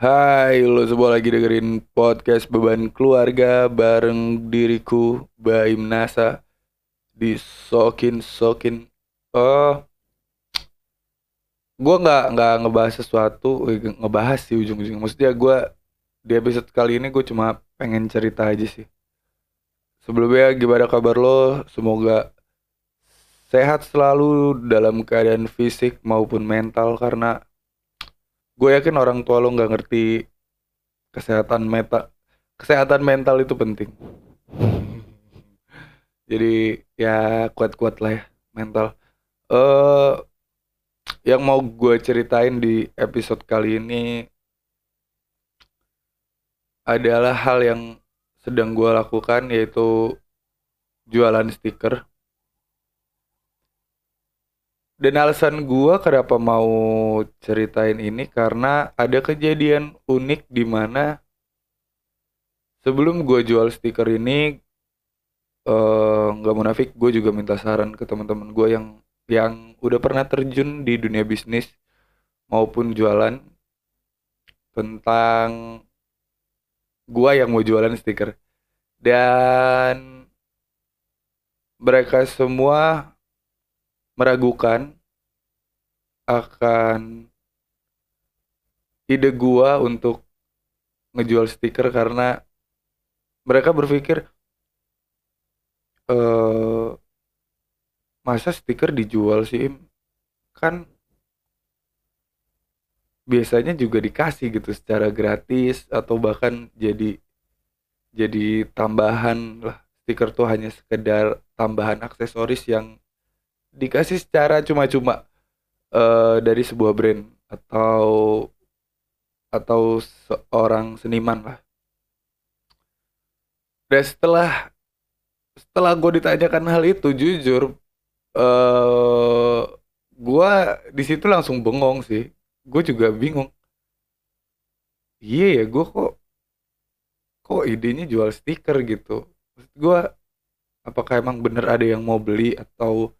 [0.00, 6.40] Hai, lo semua lagi dengerin podcast Beban Keluarga bareng diriku Baim Nasa
[7.12, 8.88] di Sokin Sokin.
[9.36, 9.84] Oh,
[11.76, 15.00] gue nggak nggak ngebahas sesuatu, eh, ngebahas sih ujung-ujungnya.
[15.04, 15.56] Maksudnya gue
[16.24, 18.88] di episode kali ini gue cuma pengen cerita aja sih.
[20.00, 21.68] Sebelumnya gimana kabar lo?
[21.68, 22.32] Semoga
[23.52, 27.44] sehat selalu dalam keadaan fisik maupun mental karena
[28.60, 30.28] gue yakin orang tua lo nggak ngerti
[31.14, 32.12] kesehatan meta
[32.60, 33.90] kesehatan mental itu penting.
[36.30, 38.86] Jadi ya kuat-kuat lah ya mental.
[39.48, 40.14] Eh uh,
[41.24, 44.28] yang mau gue ceritain di episode kali ini
[46.84, 47.80] adalah hal yang
[48.44, 50.16] sedang gue lakukan yaitu
[51.08, 52.09] jualan stiker
[55.02, 56.68] dan alasan gua kenapa mau
[57.44, 61.04] ceritain ini karena ada kejadian unik di mana
[62.84, 64.60] sebelum gua jual stiker ini
[65.68, 68.86] eh, nggak uh, munafik gue juga minta saran ke teman-teman gue yang
[69.30, 69.52] yang
[69.86, 71.66] udah pernah terjun di dunia bisnis
[72.50, 73.38] maupun jualan
[74.74, 75.80] tentang
[77.10, 78.38] gua yang mau jualan stiker.
[79.00, 80.26] Dan
[81.80, 83.09] mereka semua
[84.20, 84.80] meragukan
[86.38, 87.02] akan
[89.14, 90.16] ide gua untuk
[91.14, 92.26] ngejual stiker karena
[93.48, 94.24] mereka berpikir
[96.08, 96.90] eh
[98.26, 99.64] masa stiker dijual sih
[100.58, 100.74] kan
[103.32, 107.16] biasanya juga dikasih gitu secara gratis atau bahkan jadi
[108.20, 109.76] jadi tambahan lah.
[110.02, 112.98] Stiker tuh hanya sekedar tambahan aksesoris yang
[113.74, 115.26] dikasih secara cuma-cuma
[115.94, 118.04] uh, dari sebuah brand atau
[119.50, 121.58] atau seorang seniman lah.
[123.90, 124.70] Dan setelah
[125.58, 127.74] setelah gue ditanyakan hal itu jujur
[128.38, 129.62] uh,
[130.14, 130.52] gue
[130.94, 132.30] di situ langsung bengong sih.
[132.62, 133.50] Gue juga bingung.
[135.20, 136.10] Iya ya gue kok
[137.46, 139.26] kok idenya jual stiker gitu.
[139.74, 139.98] Gue
[140.88, 143.12] apakah emang bener ada yang mau beli atau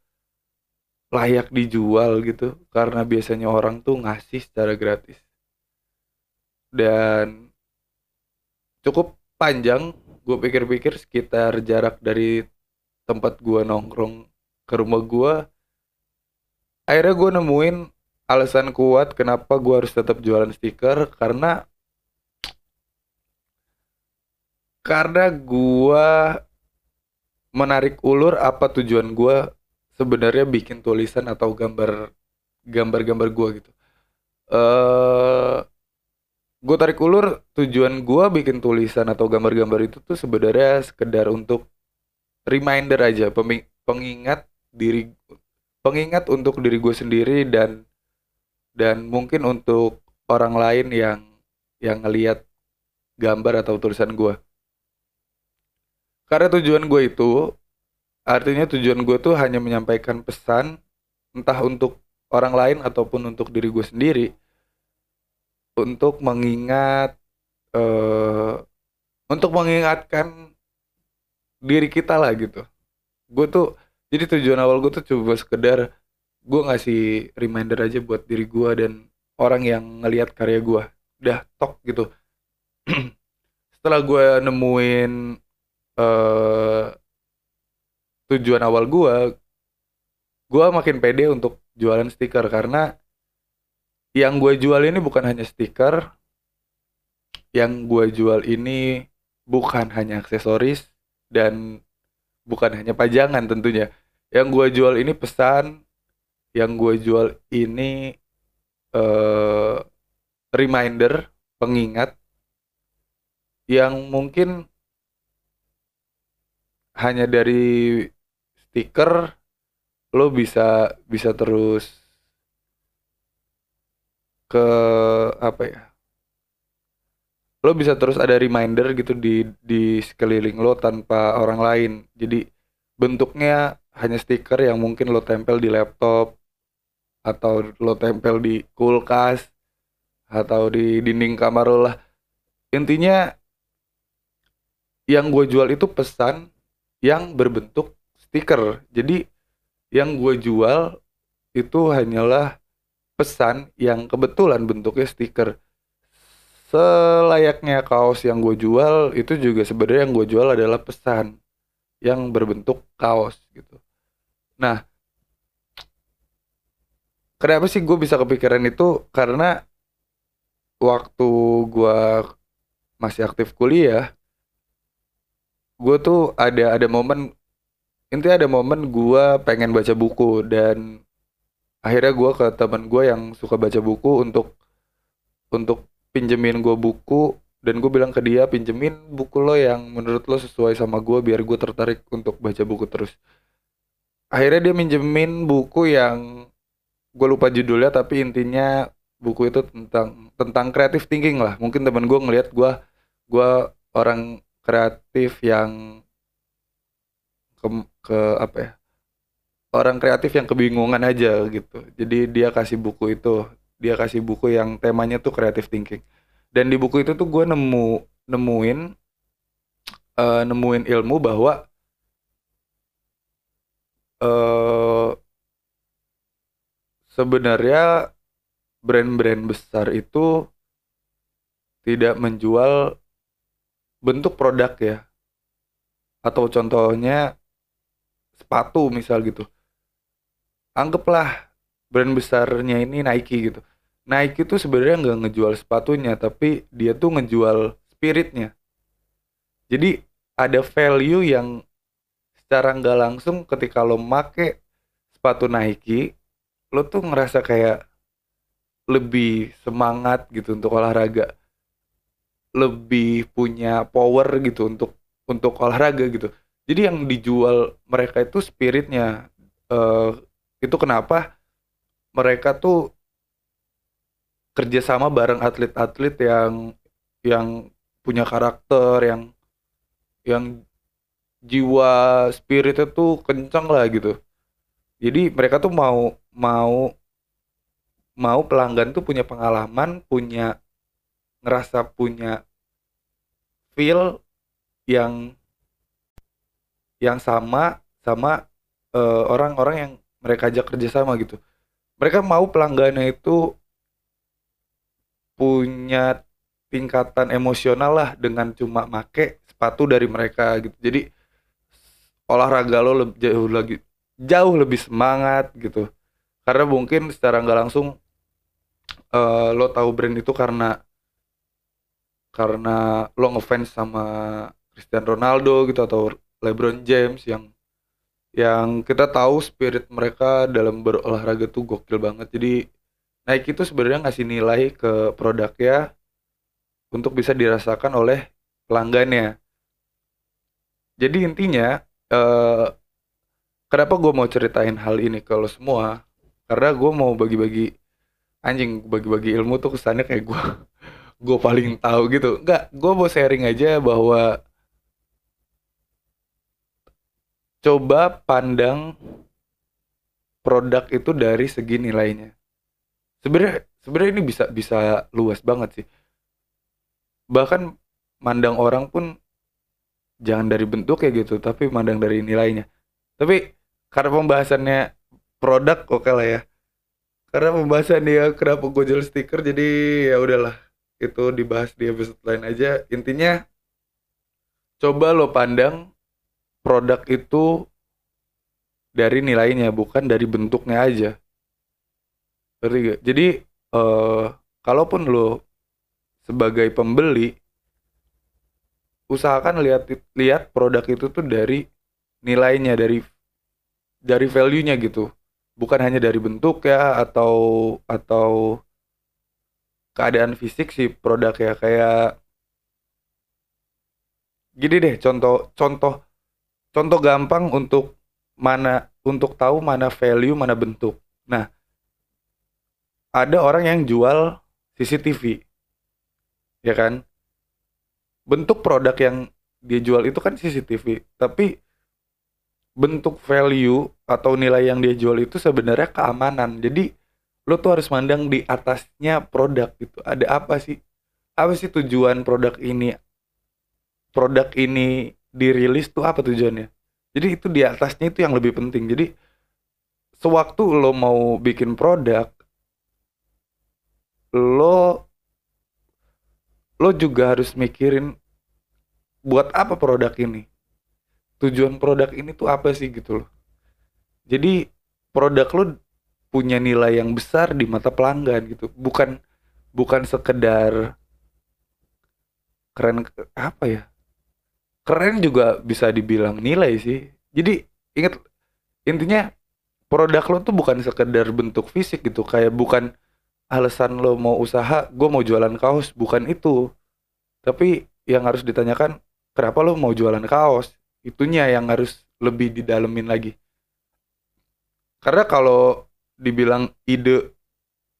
[1.16, 5.18] layak dijual gitu karena biasanya orang tuh ngasih secara gratis.
[6.70, 7.50] Dan
[8.84, 9.92] cukup panjang
[10.24, 12.46] gue pikir-pikir sekitar jarak dari
[13.08, 14.28] tempat gue nongkrong
[14.68, 15.34] ke rumah gue
[16.86, 17.76] akhirnya gue nemuin
[18.30, 21.66] alasan kuat kenapa gue harus tetap jualan stiker karena
[24.86, 26.08] karena gue
[27.50, 29.36] menarik ulur apa tujuan gue
[30.00, 31.90] sebenarnya bikin tulisan atau gambar
[32.74, 33.70] gambar-gambar gue gitu.
[34.52, 35.58] Eh uh,
[36.66, 41.60] gue tarik ulur tujuan gue bikin tulisan atau gambar-gambar itu tuh sebenarnya sekedar untuk
[42.44, 43.26] reminder aja
[43.88, 44.40] pengingat
[44.80, 45.08] diri
[45.84, 47.70] pengingat untuk diri gue sendiri dan
[48.76, 51.20] dan mungkin untuk orang lain yang
[51.80, 52.44] yang ngelihat
[53.16, 54.36] gambar atau tulisan gue
[56.28, 57.30] karena tujuan gue itu
[58.36, 60.78] artinya tujuan gue tuh hanya menyampaikan pesan
[61.34, 61.98] entah untuk
[62.30, 64.26] orang lain ataupun untuk diri gue sendiri
[65.78, 67.18] untuk mengingat
[67.74, 68.62] uh,
[69.30, 70.54] untuk mengingatkan
[71.62, 72.66] diri kita lah gitu.
[73.30, 73.78] Gue tuh
[74.10, 75.78] jadi tujuan awal gue tuh coba sekedar
[76.42, 78.92] gue ngasih reminder aja buat diri gue dan
[79.38, 80.82] orang yang ngelihat karya gue
[81.22, 82.10] udah tok gitu.
[83.76, 85.12] Setelah gue nemuin
[86.00, 86.84] uh,
[88.30, 89.14] tujuan awal gue
[90.50, 92.94] gue makin pede untuk jualan stiker karena
[94.14, 96.14] yang gue jual ini bukan hanya stiker
[97.50, 99.06] yang gue jual ini
[99.46, 100.86] bukan hanya aksesoris
[101.30, 101.82] dan
[102.46, 103.90] bukan hanya pajangan tentunya.
[104.30, 105.82] Yang gue jual ini pesan
[106.54, 108.14] yang gue jual ini
[108.94, 109.78] uh,
[110.54, 112.14] reminder pengingat
[113.70, 114.66] yang mungkin
[116.98, 118.02] hanya dari
[118.70, 119.34] stiker
[120.16, 121.84] lo bisa bisa terus
[124.50, 124.66] ke
[125.38, 125.90] apa ya
[127.60, 131.92] lo bisa terus ada reminder gitu di di sekeliling lo tanpa orang lain.
[132.16, 132.48] Jadi
[132.96, 136.40] bentuknya hanya stiker yang mungkin lo tempel di laptop
[137.20, 139.52] atau lo tempel di kulkas
[140.24, 141.96] atau di dinding kamar lo lah.
[142.72, 143.28] Intinya
[145.04, 146.48] yang gue jual itu pesan
[147.04, 147.92] yang berbentuk
[148.30, 148.62] stiker.
[148.96, 149.26] Jadi
[149.98, 150.80] yang gue jual
[151.56, 152.58] itu hanyalah
[153.18, 153.56] pesan
[153.86, 155.50] yang kebetulan bentuknya stiker.
[156.70, 161.26] selayaknya kaos yang gue jual itu juga sebenarnya yang gue jual adalah pesan
[162.00, 163.76] yang berbentuk kaos gitu.
[164.60, 164.84] Nah,
[167.40, 168.82] kenapa sih gue bisa kepikiran itu?
[169.16, 169.44] Karena
[170.80, 171.24] waktu
[171.72, 171.96] gue
[173.02, 174.14] masih aktif kuliah,
[175.82, 177.18] gue tuh ada ada momen
[178.10, 180.98] intinya ada momen gue pengen baca buku dan
[181.80, 184.58] akhirnya gue ke teman gue yang suka baca buku untuk
[185.50, 190.36] untuk pinjemin gue buku dan gue bilang ke dia pinjemin buku lo yang menurut lo
[190.40, 193.12] sesuai sama gue biar gue tertarik untuk baca buku terus.
[194.30, 196.46] Akhirnya dia minjemin buku yang
[197.12, 198.86] gue lupa judulnya tapi intinya
[199.18, 201.54] buku itu tentang tentang kreatif thinking lah.
[201.62, 202.70] Mungkin teman gue ngelihat gue
[203.30, 203.50] gue
[203.92, 206.00] orang kreatif yang
[207.60, 207.68] ke,
[208.06, 208.70] ke apa ya
[209.70, 211.86] orang kreatif yang kebingungan aja gitu.
[211.94, 213.46] Jadi dia kasih buku itu
[213.80, 216.02] dia kasih buku yang temanya tuh creative thinking.
[216.50, 218.78] Dan di buku itu tuh gue nemu nemuin
[220.18, 221.52] uh, nemuin ilmu bahwa
[224.22, 225.14] uh,
[227.14, 228.10] sebenarnya
[228.82, 230.48] brand-brand besar itu
[231.86, 232.98] tidak menjual
[234.02, 234.96] bentuk produk ya.
[236.20, 237.39] Atau contohnya
[238.40, 239.44] sepatu misal gitu.
[240.72, 241.52] Anggaplah
[241.92, 243.60] brand besarnya ini Nike gitu.
[244.08, 247.58] Nike itu sebenarnya nggak ngejual sepatunya tapi dia tuh ngejual
[247.92, 248.56] spiritnya.
[249.70, 250.02] Jadi
[250.34, 251.62] ada value yang
[252.38, 254.58] secara nggak langsung ketika lo make
[255.14, 256.16] sepatu Nike
[256.74, 257.86] lo tuh ngerasa kayak
[258.90, 261.34] lebih semangat gitu untuk olahraga.
[262.50, 264.90] Lebih punya power gitu untuk
[265.30, 266.34] untuk olahraga gitu
[266.70, 269.26] jadi yang dijual mereka itu spiritnya.
[269.66, 270.14] Uh,
[270.62, 271.34] itu kenapa
[272.14, 272.94] mereka tuh
[274.54, 276.52] kerjasama bareng atlet-atlet yang
[277.26, 277.48] yang
[278.06, 279.22] punya karakter yang
[280.22, 280.44] yang
[281.50, 281.92] jiwa
[282.38, 284.14] spiritnya tuh kencang lah gitu.
[285.02, 286.94] Jadi mereka tuh mau mau
[288.14, 290.62] mau pelanggan tuh punya pengalaman punya
[291.42, 292.44] ngerasa punya
[293.74, 294.20] feel
[294.86, 295.39] yang
[297.00, 298.44] yang sama sama
[298.96, 299.92] eh, orang-orang uh, yang
[300.24, 301.36] mereka ajak kerjasama gitu.
[302.00, 303.56] Mereka mau pelanggannya itu
[305.36, 306.22] punya
[306.72, 310.76] tingkatan emosional lah dengan cuma make sepatu dari mereka gitu.
[310.80, 311.00] Jadi
[312.30, 313.76] olahraga lo lebih, jauh lagi
[314.20, 315.88] jauh lebih semangat gitu.
[316.44, 317.86] Karena mungkin secara nggak langsung
[319.14, 320.80] uh, lo tahu brand itu karena
[322.36, 322.70] karena
[323.18, 324.04] lo ngefans sama
[324.72, 326.14] Cristiano Ronaldo gitu atau
[326.44, 327.42] LeBron James yang
[328.42, 332.26] yang kita tahu spirit mereka dalam berolahraga tuh gokil banget.
[332.34, 332.52] Jadi
[333.26, 335.94] Nike itu sebenarnya ngasih nilai ke produknya
[336.94, 338.30] untuk bisa dirasakan oleh
[338.66, 339.38] pelanggannya.
[341.00, 341.80] Jadi intinya
[342.12, 342.66] eh,
[343.70, 346.04] kenapa gue mau ceritain hal ini ke lo semua?
[346.48, 347.74] Karena gue mau bagi-bagi
[348.46, 350.42] anjing bagi-bagi ilmu tuh kesannya kayak gue
[351.26, 354.40] gue paling tahu gitu nggak gue mau sharing aja bahwa
[357.60, 358.96] coba pandang
[360.40, 362.32] produk itu dari segi nilainya.
[363.20, 365.86] Sebenarnya sebenarnya ini bisa bisa luas banget sih.
[367.28, 367.76] Bahkan
[368.24, 369.16] mandang orang pun
[370.20, 372.64] jangan dari bentuk ya gitu tapi mandang dari nilainya.
[373.20, 373.52] Tapi
[373.92, 374.80] karena pembahasannya
[375.40, 376.40] produk oke okay lah ya.
[377.30, 379.68] Karena pembahasan dia kenapa gue jual stiker jadi
[380.10, 380.56] ya udahlah.
[381.00, 382.82] Itu dibahas di episode lain aja.
[382.88, 383.44] Intinya
[384.80, 385.92] coba lo pandang
[386.64, 387.64] produk itu
[388.90, 391.10] dari nilainya bukan dari bentuknya aja.
[393.06, 393.40] Jadi
[393.72, 394.28] uh,
[394.60, 395.40] kalaupun lo
[396.28, 397.32] sebagai pembeli
[399.08, 401.66] usahakan lihat lihat produk itu tuh dari
[402.22, 403.00] nilainya dari
[404.00, 405.08] dari value-nya gitu.
[405.60, 407.34] Bukan hanya dari bentuk ya atau
[407.88, 408.60] atau
[409.96, 411.52] keadaan fisik si produk ya.
[411.62, 412.20] Kayak
[414.60, 415.92] gini deh contoh contoh
[416.74, 417.98] contoh gampang untuk
[418.38, 420.98] mana untuk tahu mana value mana bentuk.
[421.28, 421.50] Nah
[423.10, 424.38] ada orang yang jual
[424.78, 425.22] CCTV
[426.66, 427.02] ya kan?
[428.24, 429.16] Bentuk produk yang
[429.60, 431.60] dia jual itu kan CCTV tapi
[432.72, 436.62] bentuk value atau nilai yang dia jual itu sebenarnya keamanan.
[436.62, 436.94] Jadi
[437.48, 439.98] lo tuh harus mandang di atasnya produk gitu.
[440.06, 440.78] Ada apa sih?
[441.34, 442.94] Apa sih tujuan produk ini?
[444.14, 446.68] Produk ini dirilis tuh apa tujuannya?
[447.14, 448.86] Jadi itu di atasnya itu yang lebih penting.
[448.92, 449.04] Jadi
[450.22, 452.26] sewaktu lo mau bikin produk
[454.32, 455.06] lo
[456.82, 458.06] lo juga harus mikirin
[459.24, 460.44] buat apa produk ini?
[461.40, 463.28] Tujuan produk ini tuh apa sih gitu loh.
[464.28, 464.68] Jadi
[465.12, 465.64] produk lo
[466.30, 468.70] punya nilai yang besar di mata pelanggan gitu.
[468.74, 469.18] Bukan
[469.74, 470.96] bukan sekedar
[472.76, 472.98] keren
[473.36, 473.89] apa ya
[474.90, 477.06] keren juga bisa dibilang nilai sih.
[477.30, 477.62] Jadi
[477.94, 478.18] inget
[478.82, 479.30] intinya
[479.86, 482.26] produk lo tuh bukan sekedar bentuk fisik gitu.
[482.26, 482.90] Kayak bukan
[483.46, 486.74] alasan lo mau usaha gue mau jualan kaos bukan itu.
[487.46, 488.98] Tapi yang harus ditanyakan
[489.30, 490.74] kenapa lo mau jualan kaos?
[491.06, 493.38] Itunya yang harus lebih didalemin lagi.
[494.98, 495.86] Karena kalau
[496.18, 497.30] dibilang ide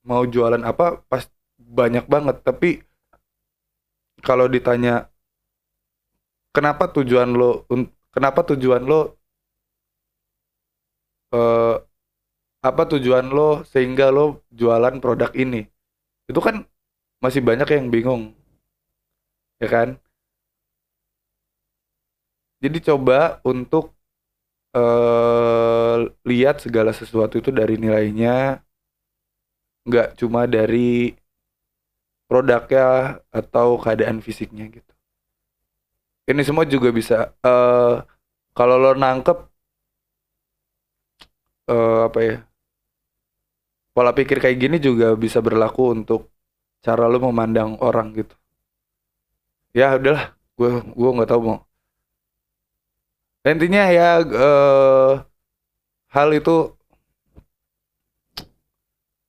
[0.02, 2.42] mau jualan apa pas banyak banget.
[2.42, 2.82] Tapi
[4.26, 5.06] kalau ditanya
[6.54, 7.50] kenapa tujuan lo
[8.14, 9.00] kenapa tujuan lo
[11.34, 11.74] eh,
[12.70, 15.62] apa tujuan lo sehingga lo jualan produk ini?
[16.30, 16.56] Itu kan
[17.24, 18.22] masih banyak yang bingung
[19.60, 20.00] ya kan?
[22.62, 23.96] Jadi coba untuk
[24.76, 25.98] eh,
[26.30, 28.60] lihat segala sesuatu itu dari nilainya
[29.88, 31.12] nggak cuma dari
[32.30, 32.86] produknya
[33.40, 34.92] atau keadaan fisiknya gitu
[36.30, 37.14] ini semua juga bisa
[37.46, 37.92] eh
[38.56, 39.38] kalau lo nangkep
[41.68, 42.34] eh, apa ya
[43.94, 46.20] pola pikir kayak gini juga bisa berlaku untuk
[46.86, 48.34] cara lo memandang orang gitu.
[49.78, 50.24] Ya udahlah.
[50.58, 50.68] Gue
[50.98, 51.58] gue nggak tahu mau.
[53.50, 55.12] Intinya ya eh,
[56.14, 56.54] hal itu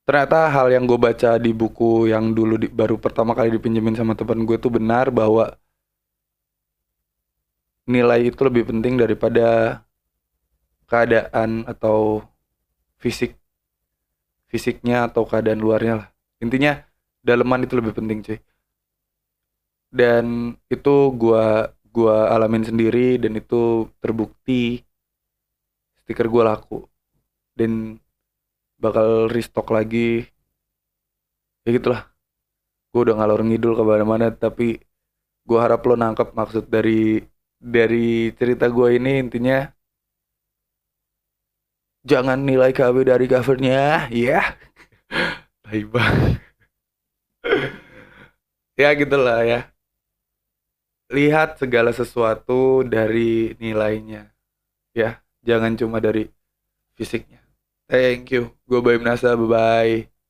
[0.08, 4.14] ternyata hal yang gue baca di buku yang dulu di- baru pertama kali dipinjemin sama
[4.20, 5.44] teman gue tuh benar bahwa
[7.90, 9.82] nilai itu lebih penting daripada
[10.90, 12.22] keadaan atau
[13.02, 13.40] fisik
[14.52, 16.08] fisiknya atau keadaan luarnya lah.
[16.44, 16.84] Intinya
[17.24, 18.40] daleman itu lebih penting cuy.
[19.92, 24.84] Dan itu gua gua alamin sendiri dan itu terbukti
[26.04, 26.84] stiker gua laku.
[27.56, 27.96] Dan
[28.84, 30.28] bakal restock lagi.
[31.64, 32.12] Ya gitulah.
[32.92, 34.84] Gua udah ngalor ngidul ke mana-mana tapi
[35.48, 37.24] gua harap lo nangkep maksud dari
[37.62, 39.58] dari cerita gua ini intinya
[42.10, 44.42] jangan nilai KB dari covernya ya
[45.66, 46.42] Tai banget.
[48.80, 49.60] ya gitulah ya.
[51.12, 54.32] Lihat segala sesuatu dari nilainya
[54.96, 55.20] ya.
[55.44, 56.30] Jangan cuma dari
[56.98, 57.42] fisiknya.
[57.92, 58.54] Thank you.
[58.70, 60.21] Gue Baim Nasa bye bye